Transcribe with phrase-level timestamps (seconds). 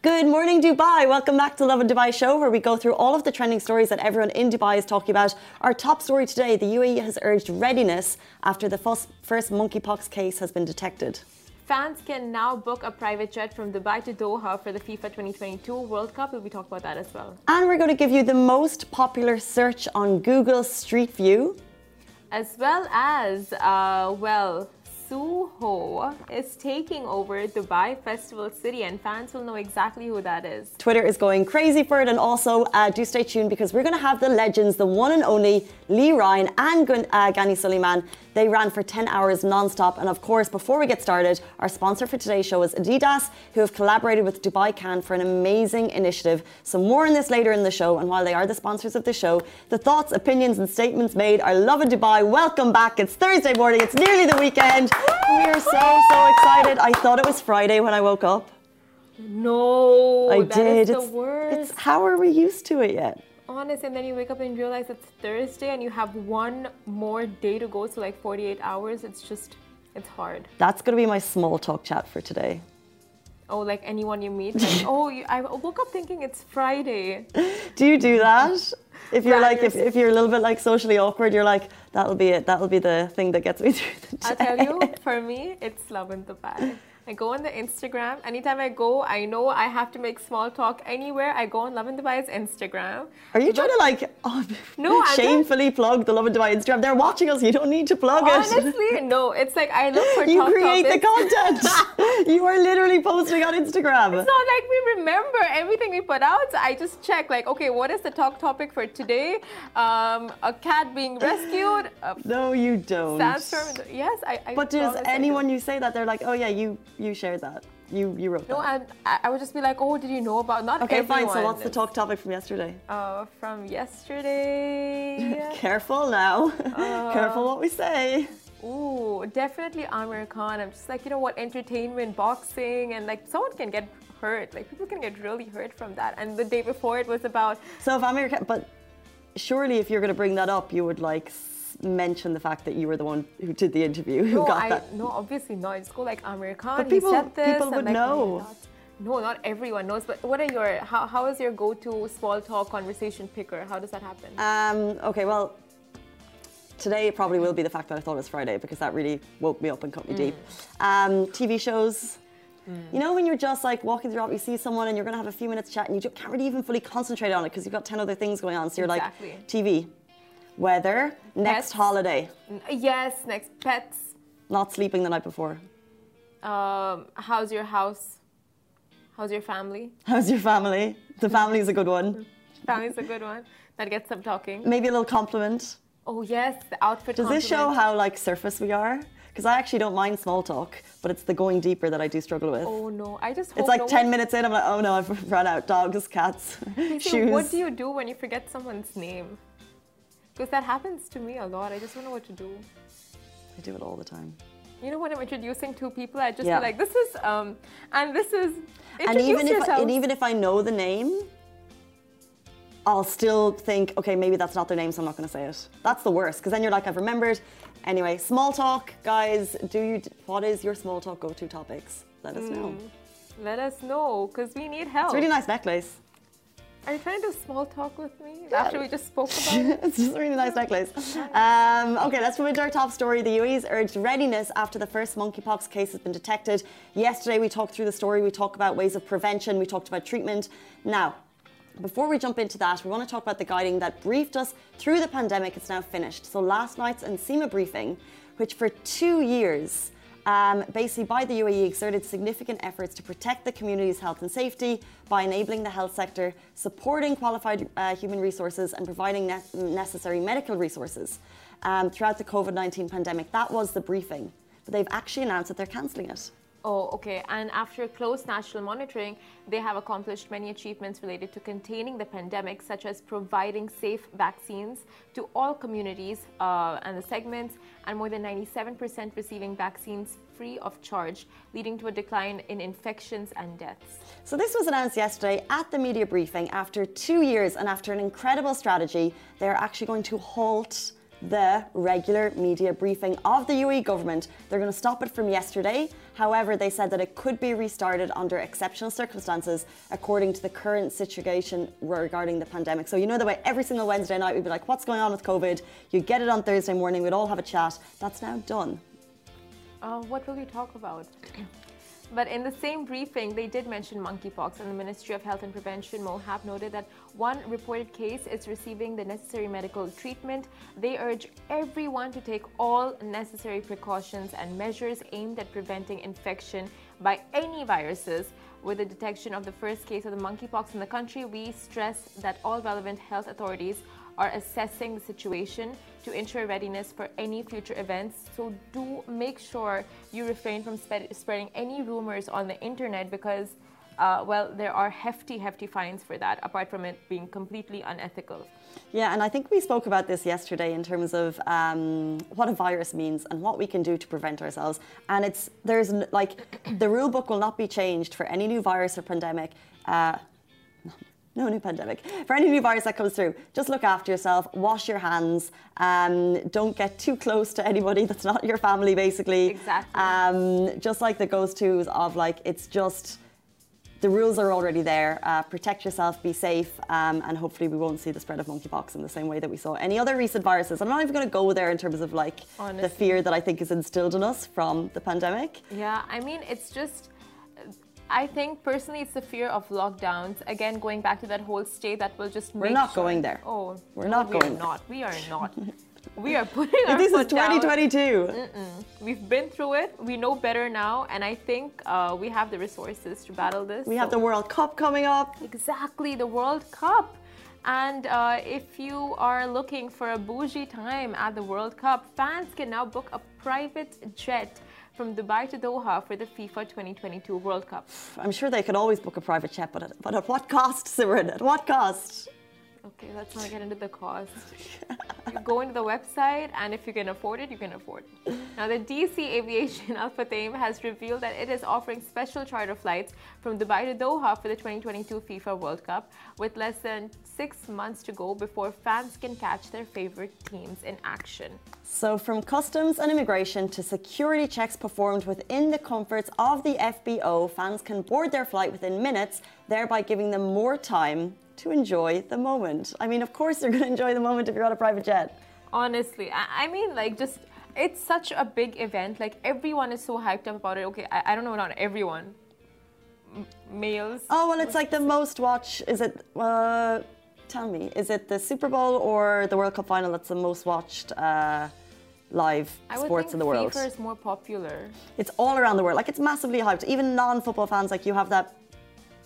[0.00, 1.08] Good morning, Dubai.
[1.08, 3.88] Welcome back to Lovin Dubai show, where we go through all of the trending stories
[3.88, 5.34] that everyone in Dubai is talking about.
[5.60, 10.52] Our top story today the UAE has urged readiness after the first monkeypox case has
[10.52, 11.18] been detected.
[11.66, 15.74] Fans can now book a private jet from Dubai to Doha for the FIFA 2022
[15.74, 16.32] World Cup.
[16.32, 17.36] We'll be talking about that as well.
[17.48, 21.56] And we're going to give you the most popular search on Google Street View.
[22.30, 24.70] As well as, uh, well,
[25.08, 30.72] Suho is taking over Dubai Festival City, and fans will know exactly who that is.
[30.76, 33.94] Twitter is going crazy for it, and also uh, do stay tuned because we're going
[33.94, 38.04] to have the legends, the one and only Lee Ryan and Gun- uh, Ghani Souleymane.
[38.34, 42.06] They ran for 10 hours non-stop, and of course, before we get started, our sponsor
[42.06, 46.42] for today's show is Adidas, who have collaborated with Dubai Can for an amazing initiative.
[46.62, 49.04] So more on this later in the show, and while they are the sponsors of
[49.04, 52.28] the show, the thoughts, opinions, and statements made are Lovin Dubai.
[52.28, 53.00] Welcome back.
[53.00, 53.80] It's Thursday morning.
[53.80, 54.90] It's nearly the weekend.
[55.30, 56.78] We are so, so excited.
[56.78, 58.50] I thought it was Friday when I woke up.
[59.18, 60.88] No, I did.
[60.88, 61.72] it's the worst.
[61.72, 63.24] It's, how are we used to it yet?
[63.48, 67.26] Honest, and then you wake up and realize it's Thursday and you have one more
[67.26, 69.04] day to go, so like 48 hours.
[69.04, 69.56] It's just,
[69.94, 70.46] it's hard.
[70.58, 72.60] That's to be my small talk chat for today.
[73.48, 74.54] Oh, like anyone you meet?
[74.56, 77.26] Like, oh, you, I woke up thinking it's Friday.
[77.74, 78.72] Do you do that?
[79.12, 82.14] If you're like, if, if you're a little bit like socially awkward, you're like, that'll
[82.14, 82.44] be it.
[82.44, 84.28] That'll be the thing that gets me through the day.
[84.28, 86.76] I'll tell you, for me, it's love in the Dubai.
[87.08, 88.18] I go on the Instagram.
[88.22, 91.32] Anytime I go, I know I have to make small talk anywhere.
[91.32, 93.06] I go on Lovin Dubai's Instagram.
[93.32, 94.44] Are you trying to like oh,
[94.76, 96.82] no, shamefully plug the Lovin Dubai Instagram?
[96.82, 97.42] They're watching us.
[97.42, 98.60] You don't need to plug Honestly, it.
[98.64, 99.32] Honestly, no.
[99.32, 101.00] It's like I look for you create topics.
[101.00, 102.28] the content.
[102.34, 104.08] you are literally posting on Instagram.
[104.18, 106.54] It's not like we remember everything we put out.
[106.54, 109.40] I just check like, okay, what is the talk topic for today?
[109.76, 111.90] Um, a cat being rescued.
[112.26, 113.16] no, you don't.
[113.16, 113.86] Sandstorm.
[113.90, 114.40] Yes, I.
[114.46, 117.64] I but does anyone you say that they're like, oh yeah, you you shared that.
[117.90, 118.80] You you wrote no, that.
[118.80, 121.26] No, and I would just be like, oh, did you know about not Okay, everyone.
[121.26, 121.34] fine.
[121.34, 122.74] So what's the talk topic from yesterday?
[122.88, 125.48] Uh, from yesterday.
[125.54, 126.52] Careful now.
[126.64, 128.28] Uh, Careful what we say.
[128.64, 130.60] Ooh, definitely Amir Khan.
[130.60, 133.88] I'm just like, you know what, entertainment, boxing, and like someone can get
[134.20, 134.52] hurt.
[134.52, 136.14] Like people can get really hurt from that.
[136.18, 137.58] And the day before it was about.
[137.80, 138.68] So if Amir Khan, but
[139.36, 141.30] surely if you're going to bring that up, you would like
[141.82, 144.62] mention the fact that you were the one who did the interview, who no, got
[144.64, 144.92] I, that.
[144.94, 145.72] No, obviously not.
[145.72, 148.46] I just go like American, But people, he said this, people would like, know.
[149.00, 150.04] No, not everyone knows.
[150.04, 153.64] But what are your how, how is your go-to small talk conversation picker?
[153.64, 154.30] How does that happen?
[154.38, 155.56] Um, okay, well,
[156.78, 158.94] today it probably will be the fact that I thought it was Friday because that
[158.94, 160.18] really woke me up and cut me mm.
[160.18, 160.34] deep.
[160.80, 162.18] Um, TV shows.
[162.68, 162.92] Mm.
[162.92, 165.18] You know when you're just like walking through, you see someone and you're going to
[165.18, 167.50] have a few minutes chat and you just can't really even fully concentrate on it
[167.50, 168.68] because you've got ten other things going on.
[168.68, 169.30] So you're exactly.
[169.30, 169.88] like TV,
[170.58, 171.72] weather, next pets.
[171.72, 172.28] holiday.
[172.70, 174.14] Yes, next pets.
[174.50, 175.60] Not sleeping the night before.
[176.42, 178.18] Um, how's your house?
[179.16, 179.90] How's your family?
[180.06, 180.96] How's your family?
[181.18, 182.24] The family's a good one.
[182.66, 183.44] Family's a good one.
[183.76, 184.62] That gets them talking.
[184.64, 185.76] Maybe a little compliment.
[186.06, 187.16] Oh yes, the outfit.
[187.16, 187.42] Does compliment.
[187.42, 189.00] this show how like surface we are?
[189.28, 192.20] Because I actually don't mind small talk, but it's the going deeper that I do
[192.20, 192.64] struggle with.
[192.64, 193.52] Oh no, I just.
[193.56, 194.10] it's like no ten one...
[194.12, 195.66] minutes in, I'm like, oh no, I've run out.
[195.66, 196.58] Dogs, cats,
[197.00, 197.30] shoes.
[197.30, 199.36] What do you do when you forget someone's name?
[200.38, 201.72] Because that happens to me a lot.
[201.72, 202.56] I just don't know what to do.
[203.58, 204.32] I do it all the time.
[204.80, 206.60] You know, when I'm introducing two people, I just yeah.
[206.60, 207.56] like, "This is," um,
[207.90, 208.54] and this is.
[209.00, 211.22] and even if I, and even if I know the name,
[212.86, 215.42] I'll still think, okay, maybe that's not their name, so I'm not going to say
[215.42, 215.68] it.
[215.82, 217.40] That's the worst, because then you're like, I've remembered.
[217.84, 219.56] Anyway, small talk, guys.
[219.70, 220.02] Do you?
[220.26, 222.04] What is your small talk go-to topics?
[222.22, 222.54] Let us mm.
[222.56, 222.76] know.
[223.42, 225.06] Let us know, because we need help.
[225.06, 225.96] It's a really nice necklace.
[226.86, 228.62] Are you trying to do small talk with me yeah.
[228.62, 229.80] after we just spoke about it?
[229.82, 231.16] it's just a really nice necklace.
[231.34, 233.20] Um, okay, let's move into our top story.
[233.20, 236.62] The UAE's urged readiness after the first monkeypox case has been detected.
[236.94, 238.22] Yesterday, we talked through the story.
[238.22, 239.58] We talked about ways of prevention.
[239.58, 240.48] We talked about treatment.
[240.84, 241.16] Now,
[241.80, 244.54] before we jump into that, we want to talk about the guiding that briefed us
[244.78, 245.56] through the pandemic.
[245.56, 246.26] It's now finished.
[246.26, 247.96] So last night's NCEMA briefing,
[248.38, 249.92] which for two years,
[250.28, 254.78] um, basically by the UAE exerted significant efforts to protect the community's health and safety
[255.08, 260.54] by enabling the health sector, supporting qualified uh, human resources, and providing ne necessary medical
[260.54, 261.18] resources
[261.62, 263.32] um, throughout the COVID 19 pandemic.
[263.32, 264.30] That was the briefing.
[264.66, 266.30] But they've actually announced that they're cancelling it.
[266.70, 267.24] Oh, okay.
[267.30, 269.16] And after close national monitoring,
[269.48, 274.80] they have accomplished many achievements related to containing the pandemic, such as providing safe vaccines
[275.14, 277.54] to all communities uh, and the segments,
[277.86, 283.32] and more than 97% receiving vaccines free of charge, leading to a decline in infections
[283.36, 284.00] and deaths.
[284.24, 286.50] So, this was announced yesterday at the media briefing.
[286.50, 290.92] After two years and after an incredible strategy, they're actually going to halt
[291.22, 294.28] the regular media briefing of the UAE government.
[294.48, 295.88] They're going to stop it from yesterday.
[296.14, 300.92] However, they said that it could be restarted under exceptional circumstances according to the current
[300.92, 302.88] situation regarding the pandemic.
[302.88, 305.12] So, you know, the way every single Wednesday night we'd be like, what's going on
[305.12, 305.62] with COVID?
[305.90, 307.78] You get it on Thursday morning, we'd all have a chat.
[308.00, 308.80] That's now done.
[309.80, 311.06] Uh, what will you talk about?
[312.14, 315.52] But in the same briefing, they did mention monkeypox, and the Ministry of Health and
[315.52, 320.48] Prevention, MOHAP, noted that one reported case is receiving the necessary medical treatment.
[320.78, 326.70] They urge everyone to take all necessary precautions and measures aimed at preventing infection
[327.00, 328.32] by any viruses.
[328.62, 332.00] With the detection of the first case of the monkeypox in the country, we stress
[332.22, 333.76] that all relevant health authorities
[334.18, 338.16] are assessing the situation to ensure readiness for any future events.
[338.36, 343.48] So do make sure you refrain from spread, spreading any rumors on the internet because,
[343.98, 348.46] uh, well, there are hefty, hefty fines for that, apart from it being completely unethical.
[348.92, 352.52] Yeah, and I think we spoke about this yesterday in terms of um, what a
[352.52, 354.80] virus means and what we can do to prevent ourselves.
[355.08, 356.32] And it's there's like
[356.78, 359.52] the rule book will not be changed for any new virus or pandemic.
[359.84, 360.18] Uh,
[361.38, 362.00] no new pandemic.
[362.26, 366.38] For any new virus that comes through, just look after yourself, wash your hands, um,
[366.48, 369.46] don't get too close to anybody that's not your family, basically.
[369.48, 370.00] Exactly.
[370.00, 373.18] Um, just like the goes tos of like, it's just
[374.00, 375.18] the rules are already there.
[375.22, 378.94] Uh, protect yourself, be safe, um, and hopefully we won't see the spread of monkeypox
[378.94, 380.80] in the same way that we saw any other recent viruses.
[380.80, 382.82] I'm not even going to go there in terms of like Honestly.
[382.82, 385.60] the fear that I think is instilled in us from the pandemic.
[385.70, 387.10] Yeah, I mean, it's just.
[388.10, 390.36] I think personally, it's the fear of lockdowns.
[390.46, 392.54] Again, going back to that whole state that will just.
[392.54, 393.40] Make We're not sure- going there.
[393.44, 394.80] Oh, We're not we going Are not.
[394.88, 395.52] We are not.
[396.16, 397.60] we are putting our This is foot down.
[397.60, 398.48] 2022.
[399.00, 399.94] We've been through it.
[400.00, 403.86] We know better now, and I think uh, we have the resources to battle this.
[403.86, 405.36] We have the World Cup coming up.
[405.42, 407.14] Exactly, the World Cup.
[407.64, 412.48] And uh, if you are looking for a bougie time at the World Cup, fans
[412.56, 414.60] can now book a private jet
[414.98, 417.88] from Dubai to Doha for the FIFA 2022 World Cup.
[418.18, 420.86] I'm sure they could always book a private jet, but at, but at what cost,
[420.86, 421.32] Simran?
[421.32, 422.28] At what cost?
[422.88, 424.30] Okay, let's not get into the cost.
[425.30, 428.34] you go into the website, and if you can afford it, you can afford it.
[428.56, 433.12] Now, the DC Aviation Al Futtaim has revealed that it is offering special charter flights
[433.42, 438.02] from Dubai to Doha for the 2022 FIFA World Cup, with less than six months
[438.04, 441.52] to go before fans can catch their favorite teams in action.
[441.82, 447.50] So, from customs and immigration to security checks performed within the comforts of the FBO,
[447.50, 452.38] fans can board their flight within minutes, thereby giving them more time to enjoy the
[452.38, 452.94] moment.
[453.00, 455.04] I mean, of course, you're going to enjoy the moment if you're on a private
[455.04, 455.38] jet.
[455.72, 457.38] Honestly, I, I mean, like, just
[457.76, 459.20] it's such a big event.
[459.20, 460.84] Like, everyone is so hyped up about it.
[460.86, 462.34] Okay, I, I don't know, not everyone.
[463.36, 464.22] M- males.
[464.30, 465.82] Oh, well, it's like the most watch.
[465.86, 467.00] Is it, uh,
[467.48, 470.64] tell me, is it the Super Bowl or the World Cup final that's the most
[470.64, 471.68] watched uh,
[472.30, 473.72] live I sports in the world?
[473.72, 474.88] FIFA is more popular.
[475.18, 475.96] It's all around the world.
[475.96, 476.84] Like, it's massively hyped.
[476.84, 478.54] Even non football fans, like, you have that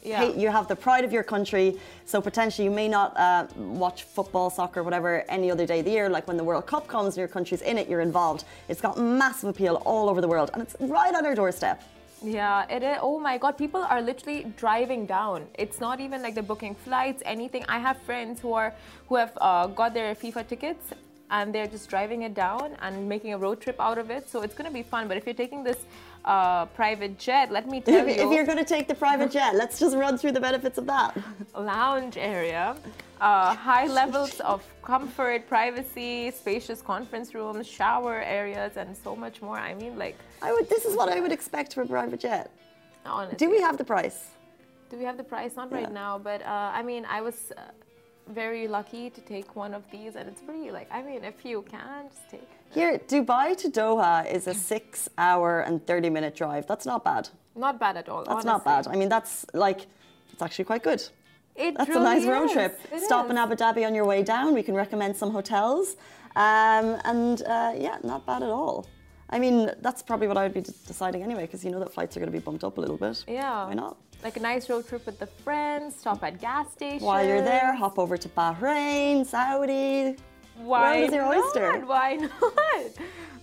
[0.03, 0.25] Yeah.
[0.25, 1.79] hey, you have the pride of your country.
[2.07, 5.93] So potentially you may not uh, watch football, soccer, whatever, any other day of the
[5.93, 6.09] year.
[6.09, 8.45] Like when the World Cup comes and your country's in it, you're involved.
[8.69, 11.83] It's got massive appeal all over the world, and it's right on our doorstep.
[12.25, 12.99] Yeah, it is.
[13.01, 15.47] Oh my God, people are literally driving down.
[15.55, 17.65] It's not even like they're booking flights, anything.
[17.69, 18.73] I have friends who are
[19.09, 20.93] who have uh, got their FIFA tickets
[21.31, 24.29] and they're just driving it down and making a road trip out of it.
[24.29, 25.09] So it's gonna be fun.
[25.09, 25.79] But if you're taking this
[26.25, 29.31] uh, private jet, let me tell If, you, if you're going to take the private
[29.37, 31.17] jet, let's just run through the benefits of that.
[31.57, 32.77] lounge area,
[33.21, 39.59] uh, high levels of comfort, privacy, spacious conference rooms, shower areas, and so much more.
[39.59, 40.69] I mean, like I would.
[40.69, 42.51] This is what I would expect from a private jet.
[43.07, 43.37] honestly.
[43.37, 44.29] Do we have the price?
[44.91, 45.57] Do we have the price?
[45.57, 47.63] Not right now, but uh, I mean, I was uh,
[48.29, 51.63] very lucky to take one of these, and it's pretty like, I mean, if you
[51.71, 52.49] can, just take it.
[52.71, 56.67] Here, Dubai to Doha is a six-hour and thirty-minute drive.
[56.67, 57.29] That's not bad.
[57.55, 58.25] Not bad at all.
[58.25, 58.89] That's not bad.
[58.89, 59.87] I mean, that's like,
[60.33, 61.03] it's actually quite good.
[61.55, 62.53] It That's truly a nice road is.
[62.53, 62.81] trip.
[62.91, 63.33] It Stop is.
[63.33, 64.55] in Abu Dhabi on your way down.
[64.55, 65.97] We can recommend some hotels.
[66.35, 68.87] Um, and uh, yeah, not bad at all.
[69.29, 72.17] I mean, that's probably what I would be deciding anyway, because you know that flights
[72.17, 73.23] are going to be bumped up a little bit.
[73.29, 73.67] Yeah.
[73.67, 73.99] Why not?
[74.23, 77.03] Like a nice road trip with the friends, stop at gas stations.
[77.03, 80.17] While you're there, hop over to Bahrain, Saudi.
[80.59, 81.81] Why is your oyster.
[81.87, 82.91] Why not?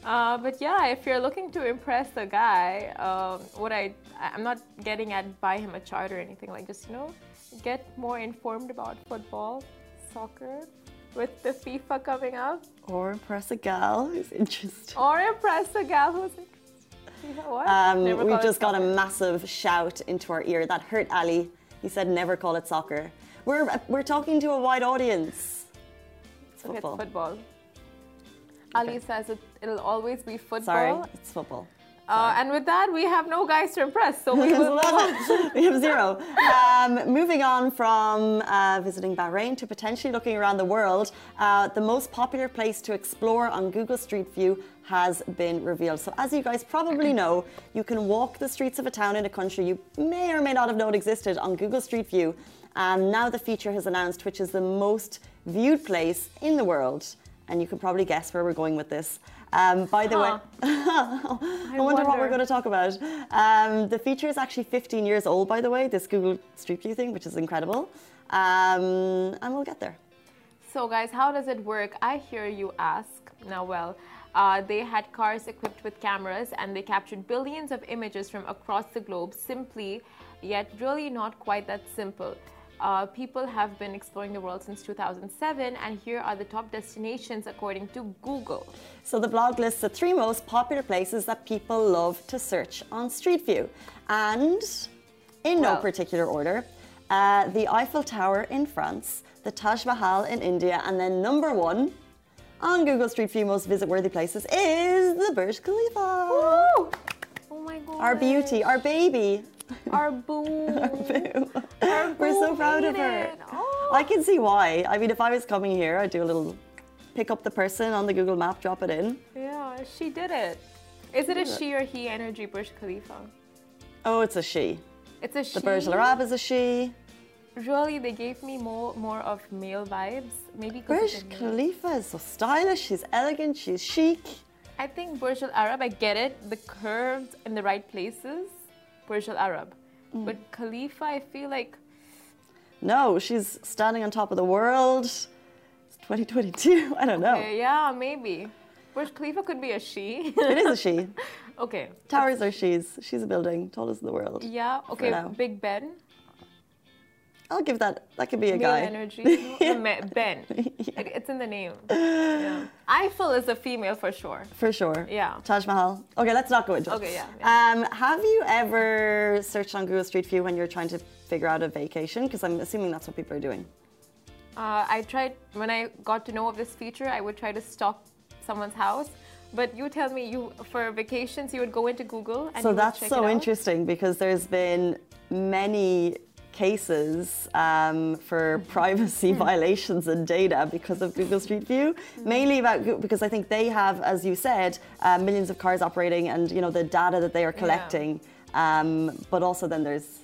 [0.05, 4.59] Uh, but yeah, if you're looking to impress a guy, um, what I I'm not
[4.85, 7.13] getting at buy him a chart or anything like just you know
[7.63, 9.61] get more informed about football,
[10.13, 10.61] soccer,
[11.15, 14.95] with the FIFA coming up, Or impress a gal who's interested.
[14.95, 16.45] or impress a gal who's FIFA.
[17.45, 17.67] What?
[17.67, 20.65] Um, we call it just got a massive shout into our ear.
[20.65, 21.49] That hurt Ali.
[21.81, 23.11] He said, never call it soccer.
[23.45, 25.65] We're, we're talking to a wide audience.
[26.53, 26.97] It's Okay, it's football.
[26.97, 27.37] football.
[28.75, 30.61] Ali says it, it'll always be football.
[30.61, 31.67] Sorry, it's football.
[32.09, 34.75] Uh, and with that, we have no guys to impress, so we will
[35.55, 36.19] we have zero.
[36.51, 41.81] Um, moving on from uh, visiting Bahrain to potentially looking around the world, uh, the
[41.81, 45.99] most popular place to explore on Google Street View has been revealed.
[45.99, 49.25] So, as you guys probably know, you can walk the streets of a town in
[49.25, 52.33] a country you may or may not have known existed on Google Street View.
[52.75, 57.05] And now the feature has announced which is the most viewed place in the world.
[57.49, 59.19] And you can probably guess where we're going with this.
[59.51, 60.39] Um, by the Huh.
[60.61, 60.69] way,
[61.73, 62.97] I, wonder, what we're going to talk about.
[63.31, 66.93] Um, the feature is actually 15 years old, by the way, this Google Street View
[66.93, 67.89] thing, which is incredible.
[68.29, 69.97] Um, and we'll get there.
[70.71, 71.95] So, guys, how does it work?
[72.01, 73.09] I hear you ask.
[73.47, 73.97] Now, well,
[74.35, 78.85] uh, they had cars equipped with cameras and they captured billions of images from across
[78.93, 80.01] the globe simply,
[80.43, 82.35] yet really not quite that simple.
[82.79, 87.45] Uh, people have been exploring the world since 2007, and here are the top destinations
[87.45, 88.65] according to Google.
[89.03, 93.09] So the blog lists the three most popular places that people love to search on
[93.09, 93.69] Street View.
[94.07, 94.61] And
[95.43, 95.81] in no Well.
[95.81, 96.63] particular order,
[97.09, 101.91] uh, the Eiffel Tower in France, the Taj Mahal in India, and then number one
[102.61, 106.07] on Google Street View most visit worthy places is the Burj Khalifa.
[107.51, 107.99] Oh my god.
[107.99, 109.43] Our beauty, our baby.
[109.91, 110.67] Our boo.
[111.81, 113.31] Our boo We're so proud of her.
[113.51, 113.91] Oh.
[113.93, 114.85] I can see why.
[114.87, 116.55] I mean, if I was coming here, I'd do a little
[117.15, 119.17] pick up the person on the Google map, drop it in.
[119.35, 120.57] Yeah, she did it.
[121.13, 123.17] Is it a she or he energy Burj Khalifa?
[124.05, 124.79] Oh, it's a she.
[125.21, 125.55] It's a she.
[125.55, 126.93] The Burj Al Arab is a she.
[127.55, 130.35] Really, they gave me more more of male vibes.
[130.55, 131.27] Maybe Burj.
[131.29, 132.81] Khalifa is so stylish.
[132.81, 133.57] She's elegant.
[133.57, 134.21] She's chic.
[134.77, 135.81] I think Burj Al Arab.
[135.81, 136.49] I get it.
[136.49, 138.58] The curves in the right places.
[139.09, 139.73] Burj Al Arab.
[140.15, 140.25] Mm.
[140.25, 141.77] But Khalifa, I feel like
[142.81, 145.05] No, she's standing on top of the world.
[145.05, 145.27] It's
[146.03, 146.95] 2022.
[146.99, 147.35] I don't know.
[147.35, 148.47] uh, yeah, maybe.
[148.93, 150.33] Burj Khalifa could be a she.
[150.37, 151.07] It is a she.
[151.65, 151.89] okay.
[152.07, 152.99] Towers are she's.
[153.01, 154.43] She's a building, tallest in the world.
[154.43, 154.81] Yeah.
[154.91, 155.11] Okay.
[155.35, 155.91] Big Ben.
[157.51, 158.05] I'll give that.
[158.17, 158.79] That could be a Male guy.
[158.81, 159.23] energy.
[160.13, 160.45] Ben.
[160.49, 161.73] It- it's in the name.
[161.89, 162.65] Yeah.
[162.87, 164.43] Eiffel is a female for sure.
[164.53, 165.07] For sure.
[165.09, 165.39] Yeah.
[165.43, 166.03] Taj Mahal.
[166.17, 166.95] Okay, let's not go into it.
[166.95, 170.99] Okay, yeah, Um, have you ever searched on Google Street View when you're trying to
[170.99, 172.23] figure out a vacation?
[172.25, 173.65] Because I'm assuming that's what people are doing.
[174.57, 177.07] Uh, I tried when I got to know of this feature.
[177.07, 178.03] I would try to stalk
[178.45, 179.09] someone's house,
[179.53, 183.07] but you tell me you for vacations you would go into Google and So that's
[183.07, 184.97] so interesting because there's been
[185.29, 186.17] many
[186.51, 192.97] cases um, for privacy violations and data because of Google Street View, mainly about Goo-
[192.97, 196.61] because I think they have, as you said, uh, millions of cars operating and you
[196.61, 198.19] know the data that they are collecting.
[198.53, 200.19] Um, but also then there's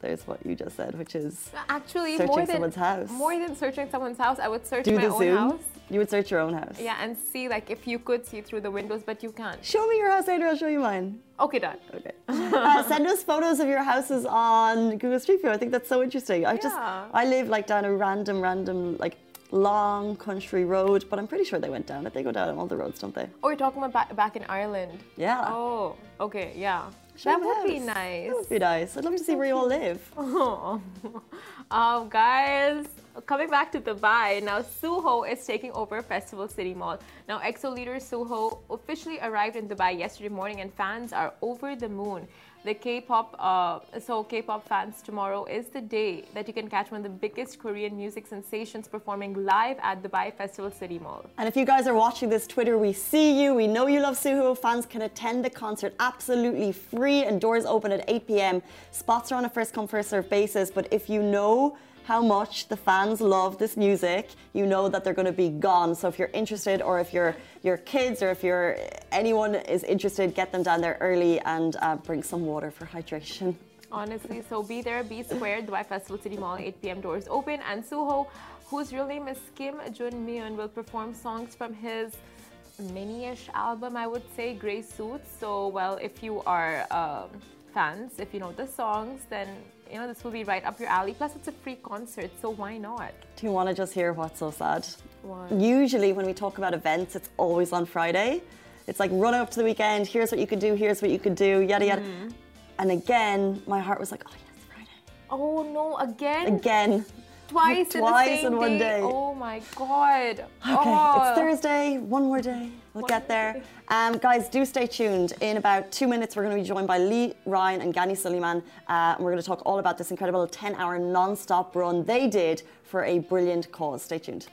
[0.00, 3.10] there's what you just said, which is Actually, Searching more than someone's house.
[3.10, 5.36] more than searching someone's house, I would search do my own zoom.
[5.36, 5.60] house.
[5.90, 6.78] You would search your own house.
[6.80, 9.62] Yeah, and see like if you could see through the windows, but you can't.
[9.64, 10.46] Show me your house later.
[10.46, 11.20] I'll show you mine.
[11.38, 11.78] Okay, done.
[11.94, 12.12] Okay.
[12.28, 15.50] uh, send us photos of your houses on Google Street View.
[15.50, 16.46] I think that's so interesting.
[16.46, 19.16] I just I live like down a random, random like
[19.50, 22.14] long country road, but I'm pretty sure they went down it.
[22.14, 23.28] They go down all the roads, don't they?
[23.42, 24.98] Oh, you're talking about back in Ireland.
[25.16, 25.44] Yeah.
[25.48, 26.90] Oh, okay, yeah.
[27.22, 28.28] That would be nice.
[28.28, 28.96] That would be nice.
[28.96, 30.00] I'd love to see where you all live.
[30.16, 30.80] Oh.
[31.70, 32.86] um, guys,
[33.26, 36.98] coming back to Dubai, now Suho is taking over Festival City Mall.
[37.28, 41.88] Now, EXO leader Suho officially arrived in Dubai yesterday morning, and fans are over the
[41.88, 42.26] moon.
[42.64, 47.00] The K-pop, uh, so K-pop fans, tomorrow is the day that you can catch one
[47.00, 51.26] of the biggest Korean music sensations performing live at Dubai Festival City Mall.
[51.36, 53.52] And if you guys are watching this Twitter, we see you.
[53.54, 54.56] We know you love Suho.
[54.56, 58.62] Fans can attend the concert absolutely free and doors open at 8 p.m.
[58.92, 60.70] Spots are on a first come, first serve basis.
[60.70, 65.14] But if you know how much the fans love this music, you know that they're
[65.14, 65.94] going to be gone.
[65.94, 68.76] So if you're interested, or if your your kids, or if you're
[69.10, 73.54] anyone is interested, get them down there early and uh, bring some water for hydration.
[73.90, 75.66] Honestly, so be there, be squared.
[75.66, 77.00] Dubai Festival City Mall, 8 p.m.
[77.00, 77.60] doors open.
[77.70, 78.26] And Suho,
[78.66, 82.16] whose real name is Kim Jun Myun, will perform songs from his
[82.92, 85.30] mini-ish album, I would say, Grey Suits.
[85.38, 87.30] So, well, if you are um,
[87.72, 89.48] fans, if you know the songs, then
[89.90, 91.14] you know this will be right up your alley.
[91.14, 93.12] Plus, it's a free concert, so why not?
[93.36, 94.86] Do you want to just hear what's so sad?
[95.22, 95.52] What?
[95.52, 98.42] Usually, when we talk about events, it's always on Friday.
[98.86, 100.06] It's like run up to the weekend.
[100.06, 100.74] Here's what you could do.
[100.74, 101.60] Here's what you could do.
[101.60, 102.02] Yada yada.
[102.02, 102.28] Mm-hmm.
[102.78, 104.90] And again, my heart was like, oh yes, Friday.
[105.30, 105.96] Oh no!
[105.98, 107.04] Again, Again.
[107.48, 109.00] Twice, twice in in one day.
[109.02, 110.40] Oh my god!
[110.40, 111.22] Okay, oh.
[111.28, 111.98] it's Thursday.
[111.98, 112.70] One more day.
[112.94, 113.62] We'll One get there.
[113.88, 115.34] Um, guys, do stay tuned.
[115.40, 118.62] In about two minutes, we're going to be joined by Lee Ryan and Ghani Souleymane.
[118.88, 122.04] Uh, and we're going to talk all about this incredible 10 hour non stop run
[122.04, 124.02] they did for a brilliant cause.
[124.02, 124.46] Stay tuned.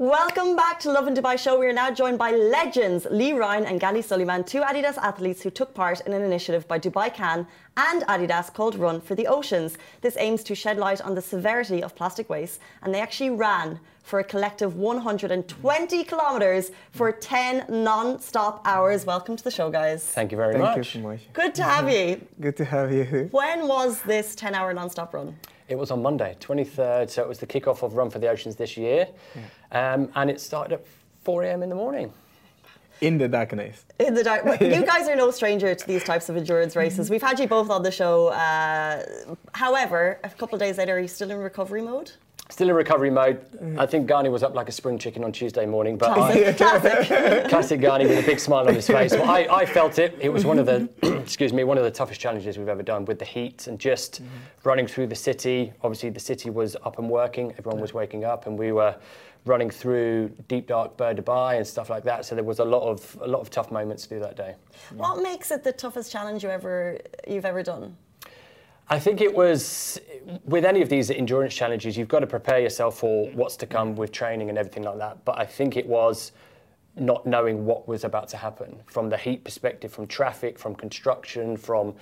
[0.00, 1.58] Welcome back to Lovin Dubai Show.
[1.58, 5.50] We are now joined by legends Lee Ryan and Ghani Souleymane, two Adidas athletes who
[5.50, 9.76] took part in an initiative by Dubai Can and Adidas called Run for the Oceans.
[10.00, 13.80] This aims to shed light on the severity of plastic waste, and they actually ran
[14.04, 19.04] for a collective 120 kilometres for 10 non stop hours.
[19.04, 20.04] Welcome to the show, guys.
[20.04, 20.76] Thank you very Thank much.
[20.76, 21.22] you so much.
[21.32, 22.24] Good to have you.
[22.40, 23.28] Good to have you.
[23.32, 25.34] When was this 10 hour non stop run?
[25.68, 28.56] It was on Monday, 23rd, so it was the kickoff of Run for the Oceans
[28.56, 29.06] this year.
[29.70, 30.86] Um, and it started at
[31.24, 31.62] 4 a.m.
[31.62, 32.12] in the morning.
[33.02, 33.84] In the darkness.
[33.98, 34.44] In the dark.
[34.44, 37.10] But you guys are no stranger to these types of endurance races.
[37.10, 38.28] We've had you both on the show.
[38.28, 39.04] Uh,
[39.52, 42.12] however, a couple of days later, are you still in recovery mode?
[42.50, 43.44] Still in recovery mode.
[43.78, 47.06] I think Ghani was up like a spring chicken on Tuesday morning, but I, Classic.
[47.48, 49.12] classic Ghani with a big smile on his face.
[49.12, 50.16] Well, I, I felt it.
[50.18, 50.88] It was one of the,
[51.20, 54.22] excuse me, one of the toughest challenges we've ever done with the heat and just
[54.22, 54.26] mm.
[54.64, 55.74] running through the city.
[55.82, 57.52] Obviously, the city was up and working.
[57.58, 58.96] Everyone was waking up, and we were
[59.44, 62.24] running through deep dark Bur Dubai and stuff like that.
[62.24, 64.54] So there was a lot of a lot of tough moments to do that day.
[64.94, 67.96] What makes it the toughest challenge you ever you've ever done?
[68.90, 70.00] I think it was
[70.44, 73.94] with any of these endurance challenges, you've got to prepare yourself for what's to come
[73.96, 75.24] with training and everything like that.
[75.24, 76.32] But I think it was
[76.96, 81.56] not knowing what was about to happen from the heat perspective, from traffic, from construction,
[81.56, 81.94] from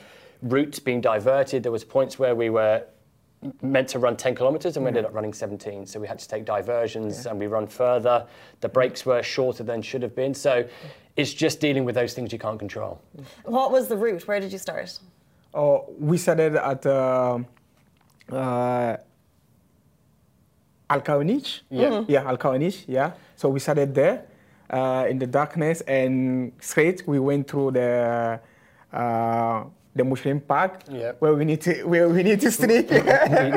[0.43, 1.63] routes being diverted.
[1.63, 2.85] There was points where we were
[3.63, 6.27] meant to run 10 kilometers and we ended up running 17 so we had to
[6.27, 8.27] take diversions and we run further
[8.61, 10.67] the breaks were shorter than should have been so
[11.17, 13.01] it's just dealing with those things you can't control
[13.45, 14.27] What was the route?
[14.27, 14.99] Where did you start?
[15.55, 17.39] Oh, we started at uh,
[18.31, 18.97] uh,
[20.91, 21.63] Al Khawaneej.
[21.71, 22.05] Yeah.
[22.09, 22.39] Yeah, Al
[22.87, 23.13] Yeah.
[23.37, 24.25] So we started there
[24.71, 28.41] uh, in the darkness, and straight we went through the
[28.93, 29.65] uh,
[29.97, 31.13] the Mushrif Park, Yeah.
[31.21, 32.91] where we need to where we need to sleep.
[32.91, 32.99] we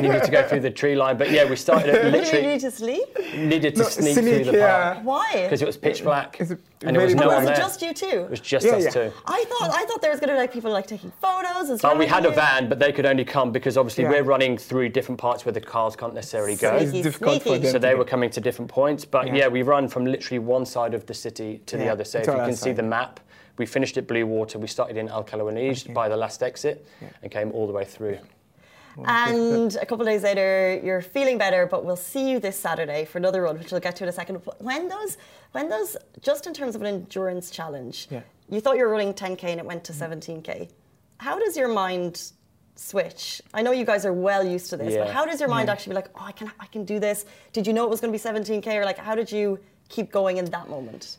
[0.01, 2.47] needed to go through the tree line but yeah we started at Did you literally
[2.47, 3.07] need to sleep?
[3.35, 4.93] needed to No, sneak, sneak, through the yeah.
[4.93, 5.29] park Why?
[5.43, 7.55] because it was pitch black It's and there was very no Oh, one was it
[7.55, 7.55] there.
[7.57, 8.19] just you two?
[8.23, 8.89] It was just Yeah, us yeah.
[8.91, 9.11] two.
[9.25, 11.77] I thought I thought there was going to be like people like taking photos and
[11.77, 11.91] stuff.
[11.93, 14.11] Oh, we had a van, but they could only come because obviously Yeah.
[14.11, 16.75] we're running through different parts where the cars can't necessarily go.
[16.77, 17.63] It's Sneaky, difficult for sneaky.
[17.63, 17.71] them.
[17.73, 19.03] So they were coming to different points.
[19.03, 19.35] But Yeah.
[19.35, 22.05] yeah, we run from literally one side of the city to the other.
[22.05, 23.19] So if you can see the map,
[23.59, 24.57] we finished at Blue Water.
[24.57, 26.87] We started in Al Khawaneej by the last exit
[27.21, 28.17] and came all the way through.
[29.05, 33.05] And a couple of days later, you're feeling better, but we'll see you this Saturday
[33.05, 34.41] for another run, which we'll get to in a second.
[34.43, 35.17] But When those,
[35.51, 38.21] when those, just in terms of an endurance challenge, Yeah.
[38.49, 40.69] you thought you were running 10k and it went to 17k.
[41.17, 42.31] How does your mind
[42.75, 43.41] switch?
[43.53, 45.91] I know you guys are well used to this, but how does your mind actually
[45.91, 47.25] be like, oh, I can, I can do this?
[47.53, 50.11] Did you know it was going to be 17k, or like, how did you keep
[50.11, 51.17] going in that moment?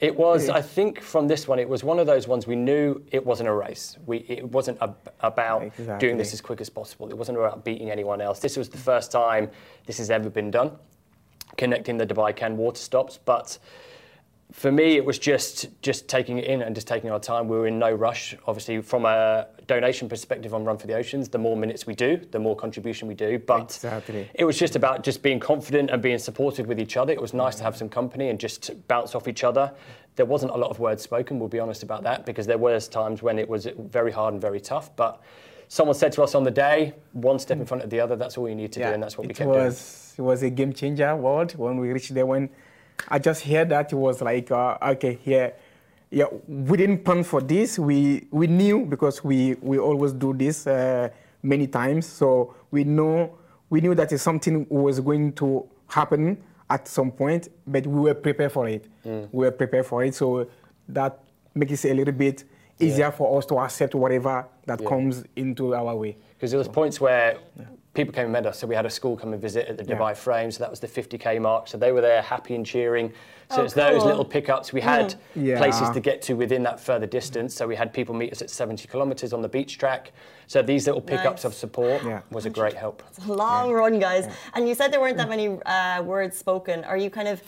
[0.00, 0.52] It was, hmm.
[0.52, 3.48] I think, from this one, it was one of those ones we knew it wasn't
[3.48, 3.96] a race.
[4.06, 5.98] We, it wasn't ab- about Exactly.
[6.06, 7.08] doing this as quick as possible.
[7.10, 8.38] It wasn't about beating anyone else.
[8.38, 9.50] This was the first time
[9.86, 10.72] this has ever been done,
[11.56, 13.18] connecting the Dubai Can water stops.
[13.18, 13.58] But
[14.52, 17.48] for me, it was just just taking it in and just taking our time.
[17.48, 18.34] We were in no rush.
[18.46, 22.16] Obviously, from a donation perspective on Run for the Oceans, the more minutes we do,
[22.30, 23.38] the more contribution we do.
[23.38, 24.28] But Exactly.
[24.34, 27.12] it was just about just being confident and being supportive with each other.
[27.12, 29.72] It was nice to have some company and just bounce off each other.
[30.16, 32.88] There wasn't a lot of words spoken, we'll be honest about that, because there was
[32.88, 34.94] times when it was very hard and very tough.
[34.96, 35.22] But
[35.68, 38.36] someone said to us on the day, one step in front of the other, that's
[38.36, 40.50] all you need to do, and that's what we it kept was, It was a
[40.50, 42.26] game changer world when we reached there.
[42.26, 42.50] When
[43.08, 45.54] I just heard that, it was like, uh, okay, here,
[46.10, 47.78] yeah, we didn't plan for this.
[47.78, 51.08] We we knew because we we always do this uh,
[51.42, 53.38] many times, so we know
[53.70, 58.52] we knew that something was going to happen at some point, but we were prepared
[58.52, 58.86] for it.
[59.04, 59.28] Mm.
[59.32, 60.48] We were prepared for it, so
[60.88, 61.20] that
[61.54, 62.44] makes it a little bit
[62.80, 64.88] easier for us to accept whatever that Yeah.
[64.88, 66.16] comes into our way.
[66.36, 67.36] Because there was points where
[67.94, 68.58] people came and met us.
[68.58, 69.96] So we had a school come and visit at the Yeah.
[69.98, 70.50] Dubai Frame.
[70.50, 71.66] So that was the 50k mark.
[71.68, 73.12] So they were there, happy and cheering.
[73.50, 74.72] So Oh, it's those little pickups.
[74.72, 75.58] We had Yeah.
[75.58, 77.52] places to get to within that further distance.
[77.54, 80.12] So we had people meet us at 70 kilometres on the beach track.
[80.46, 81.44] So these little pickups Nice.
[81.46, 82.20] of support Yeah.
[82.30, 83.02] was a great help.
[83.08, 84.28] It's a Long run, guys.
[84.54, 86.84] And you said there weren't that many uh, words spoken.
[86.84, 87.42] Are you kind of,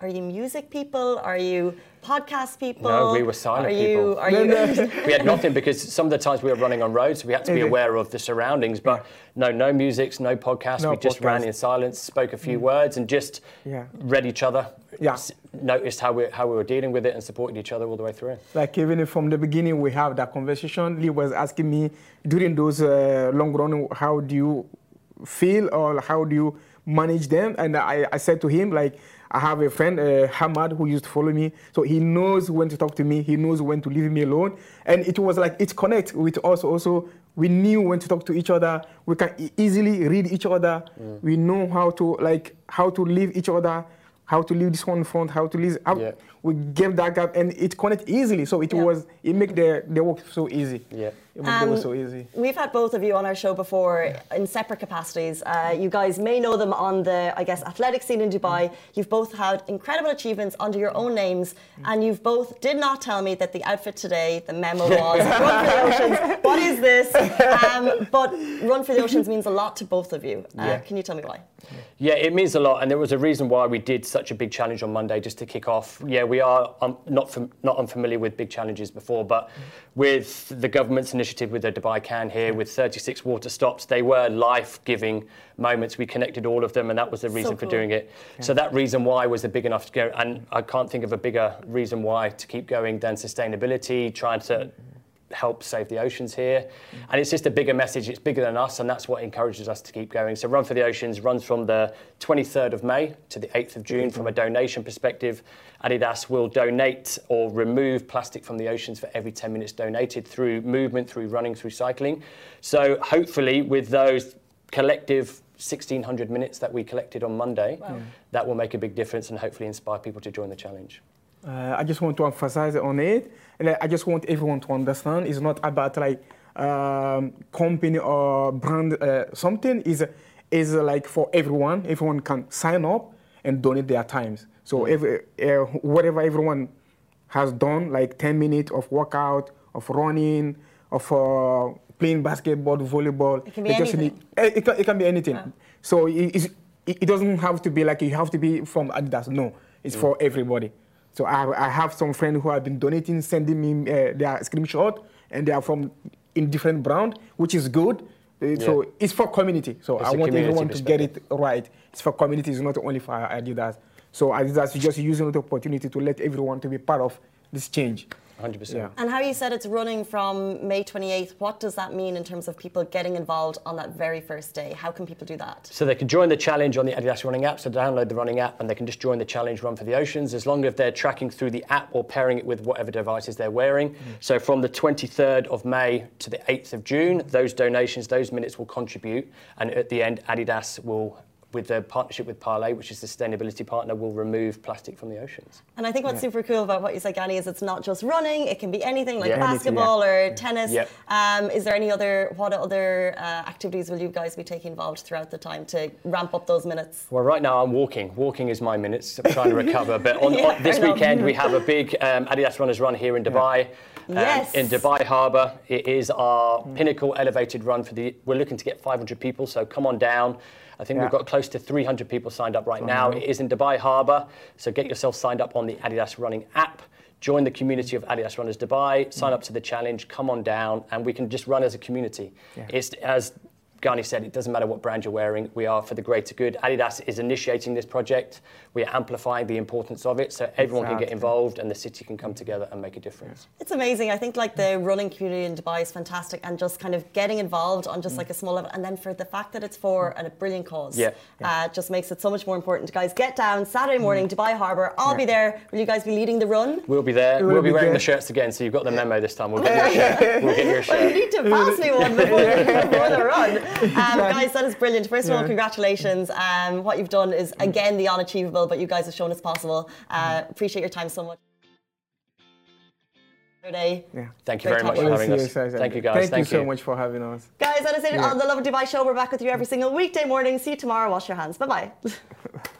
[0.00, 1.18] are you music people?
[1.22, 2.90] Are you podcast people?
[2.90, 4.18] No, we were silent are You, people.
[4.18, 4.48] are No, you?
[4.48, 4.90] no.
[5.06, 7.44] we had nothing because some of the times we were running on roads, we had
[7.44, 8.80] to be aware of the surroundings.
[8.80, 9.04] But
[9.36, 10.82] no, no music, no podcast.
[10.82, 13.84] No we just ran in silence, spoke a few words, and just Yeah.
[13.98, 14.66] read each other.
[15.00, 15.12] Yeah.
[15.14, 15.32] s-
[15.62, 18.04] Noticed how we how we were dealing with it and supported each other all the
[18.04, 18.36] way through.
[18.54, 21.02] Like even from the beginning, we have that conversation.
[21.02, 21.90] Lee was asking me
[22.26, 24.66] during those uh, long run, how do you
[25.26, 27.56] feel or how do you manage them?
[27.58, 28.94] And I, I said to him like,
[29.30, 32.68] I have a friend, uh, Hamad, who used to follow me, so he knows when
[32.68, 33.22] to talk to me.
[33.22, 36.64] He knows when to leave me alone, and it was like it connect with us.
[36.64, 38.82] Also, we knew when to talk to each other.
[39.06, 40.82] We can easily read each other.
[41.22, 43.84] We know how to like how to leave each other
[44.30, 45.76] how to leave this one in front, how to leave.
[45.84, 46.12] How, Yeah.
[46.42, 48.44] We gave that gap, and it connect easily.
[48.44, 48.84] So it Yeah.
[48.84, 50.86] was it make the the work so easy.
[50.90, 51.10] Yeah.
[51.40, 52.26] It make the work Um, so easy.
[52.34, 55.42] We've had both of you on our show before in separate capacities.
[55.42, 58.72] Uh, you guys may know them on the, I guess, athletic scene in Dubai.
[58.94, 63.22] You've both had incredible achievements under your own names, and you've both did not tell
[63.22, 66.38] me that the outfit today, the memo was Run for the Oceans.
[66.42, 67.08] What is this?
[67.64, 70.44] Um, but Run for the Oceans means a lot to both of you.
[70.58, 70.78] Uh, Yeah.
[70.80, 71.40] Can you tell me why?
[71.98, 74.34] Yeah, it means a lot, and there was a reason why we did such a
[74.34, 76.02] big challenge on Monday just to kick off.
[76.06, 79.50] Yeah, we are um, not fam- not unfamiliar with big challenges before, but
[79.94, 84.28] with the government's initiative with the Dubai Can here, with 36 water stops, they were
[84.28, 85.98] life-giving moments.
[85.98, 87.70] We connected all of them, and that was the reason for cool.
[87.70, 88.10] doing it.
[88.40, 91.12] So that reason why was a big enough to go, and I can't think of
[91.12, 94.70] a bigger reason why to keep going than sustainability, trying to
[95.32, 96.68] help save the oceans here.
[97.10, 98.08] And it's just a bigger message.
[98.08, 100.36] It's bigger than us, and that's what encourages us to keep going.
[100.36, 103.84] So Run for the Oceans runs from the 23rd of May to the 8th of
[103.84, 104.10] June.
[104.10, 105.42] From a donation perspective,
[105.84, 110.60] Adidas will donate or remove plastic from the oceans for every 10 minutes donated through
[110.62, 112.22] movement, through running, through cycling.
[112.60, 114.34] So hopefully, with those
[114.70, 117.78] collective 1600 minutes that we collected on Monday,
[118.32, 121.02] that will make a big difference and hopefully inspire people to join the challenge.
[121.46, 125.26] Uh, I just want to emphasize on it, and I just want everyone to understand
[125.26, 126.22] it's not about like
[126.56, 128.94] um, company or brand.
[129.02, 130.04] Uh, something is
[130.50, 131.86] is like for everyone.
[131.86, 134.46] Everyone can sign up and donate their times.
[134.64, 136.68] So every uh, whatever everyone
[137.28, 140.56] has done, like 10 minutes of workout, of running,
[140.90, 143.46] of uh, playing basketball, volleyball.
[143.46, 144.00] It can be just anything.
[144.18, 145.38] need- eh, it, can, it can be anything.
[145.80, 146.50] So it, it,
[146.86, 149.28] it doesn't have to be like you have to be from Adidas.
[149.28, 150.72] No, it's for everybody.
[151.12, 155.02] So I, I have some friends who have been donating, sending me uh, their screenshot,
[155.30, 155.90] and they are from
[156.34, 158.02] in different brand, which is good.
[158.42, 159.76] Uh, So it's for community.
[159.82, 161.68] So It's I want everyone to get it right.
[161.92, 162.50] It's for community.
[162.52, 163.76] It's not only for Adidas.
[164.12, 167.18] So Adidas is just using the opportunity to let everyone to be part of
[167.52, 168.06] this change.
[168.40, 168.74] 100%.
[168.74, 168.88] Yeah.
[168.96, 172.48] And how you said it's running from May 28th, what does that mean in terms
[172.48, 174.74] of people getting involved on that very first day?
[174.76, 175.68] How can people do that?
[175.70, 177.60] So they can join the challenge on the Adidas Running app.
[177.60, 179.94] So download the running app and they can just join the challenge Run for the
[179.94, 183.36] Oceans as long as they're tracking through the app or pairing it with whatever devices
[183.36, 183.90] they're wearing.
[183.90, 183.96] Mm.
[184.20, 188.58] So from the 23rd of May to the 8th of June, those donations, those minutes
[188.58, 189.30] will contribute.
[189.58, 191.18] And at the end, Adidas will,
[191.52, 195.18] with their partnership with Parley, which is the sustainability partner, will remove plastic from the
[195.18, 195.62] oceans.
[195.76, 198.02] And I think what's super cool about what you said, Ghani, is it's not just
[198.02, 199.36] running; it can be anything like Yeah.
[199.36, 200.70] Anything, basketball or tennis.
[200.70, 200.90] Yep.
[201.08, 205.00] Um, is there any other what other uh, activities will you guys be taking involved
[205.00, 207.06] throughout the time to ramp up those minutes?
[207.10, 208.14] Well, right now I'm walking.
[208.14, 209.18] Walking is my minutes.
[209.24, 209.98] I'm trying to recover.
[209.98, 213.16] But on, Yeah, on this weekend, we have a big um, Adidas Runners Run here
[213.16, 213.68] in Dubai.
[214.12, 214.54] Um, Yes.
[214.54, 215.52] In Dubai Harbour.
[215.68, 218.14] It is our pinnacle elevated run for the.
[218.24, 220.38] We're looking to get 500 people, so come on down.
[220.78, 223.10] I think we've got close to 300 people signed up right now.
[223.10, 226.80] It is in Dubai Harbour, so get yourself signed up on the Adidas Running app.
[227.20, 229.12] Join the community of Adidas Runners Dubai.
[229.12, 230.08] Sign up to the challenge.
[230.08, 232.32] Come on down, and we can just run as a community.
[232.70, 233.34] It's as
[233.82, 236.56] Ghani said, it doesn't matter what brand you're wearing, we are for the greater good.
[236.62, 238.42] Adidas is initiating this project.
[238.74, 242.04] We are amplifying the importance of it so everyone can get involved and the city
[242.04, 243.48] can come together and make a difference.
[243.58, 244.10] It's amazing.
[244.10, 247.38] I think like the running community in Dubai is fantastic, and just kind of getting
[247.38, 248.18] involved on just mm.
[248.18, 250.26] like a small level, and then for the fact that it's for mm.
[250.26, 251.10] a brilliant cause, Yeah.
[251.42, 252.92] Uh, just makes it so much more important.
[252.92, 254.02] Guys, get down Saturday mm.
[254.02, 254.94] morning, Dubai Harbour.
[254.98, 255.60] I'll be there.
[255.72, 256.82] Will you guys be leading the run?
[256.86, 257.38] We'll be there.
[257.44, 257.94] We'll We'll, be be wearing there.
[257.94, 259.52] the shirts again, so you've got the memo this time.
[259.52, 260.42] We'll get you a shirt.
[260.44, 261.14] We'll get you a Well, you shirt.
[261.14, 263.69] need to pass me one before, before the run.
[263.82, 265.08] Um, guys, that is brilliant.
[265.08, 266.30] First of all, congratulations.
[266.30, 269.88] Um, what you've done is, again, the unachievable, but you guys have shown it's possible.
[270.10, 271.38] Uh, appreciate your time so much.
[273.64, 274.06] Today.
[274.14, 274.28] Yeah.
[274.46, 275.52] Thank you Great very much for having us.
[275.52, 276.14] see you, Thank you, guys.
[276.14, 277.46] Thank, Thank you so much for having us.
[277.58, 278.24] Guys, that is it Yeah.
[278.30, 279.04] on the Lovin Dubai show.
[279.04, 280.58] We're back with you every single weekday morning.
[280.58, 281.10] See you tomorrow.
[281.10, 281.58] Wash your hands.
[281.58, 281.92] Bye bye.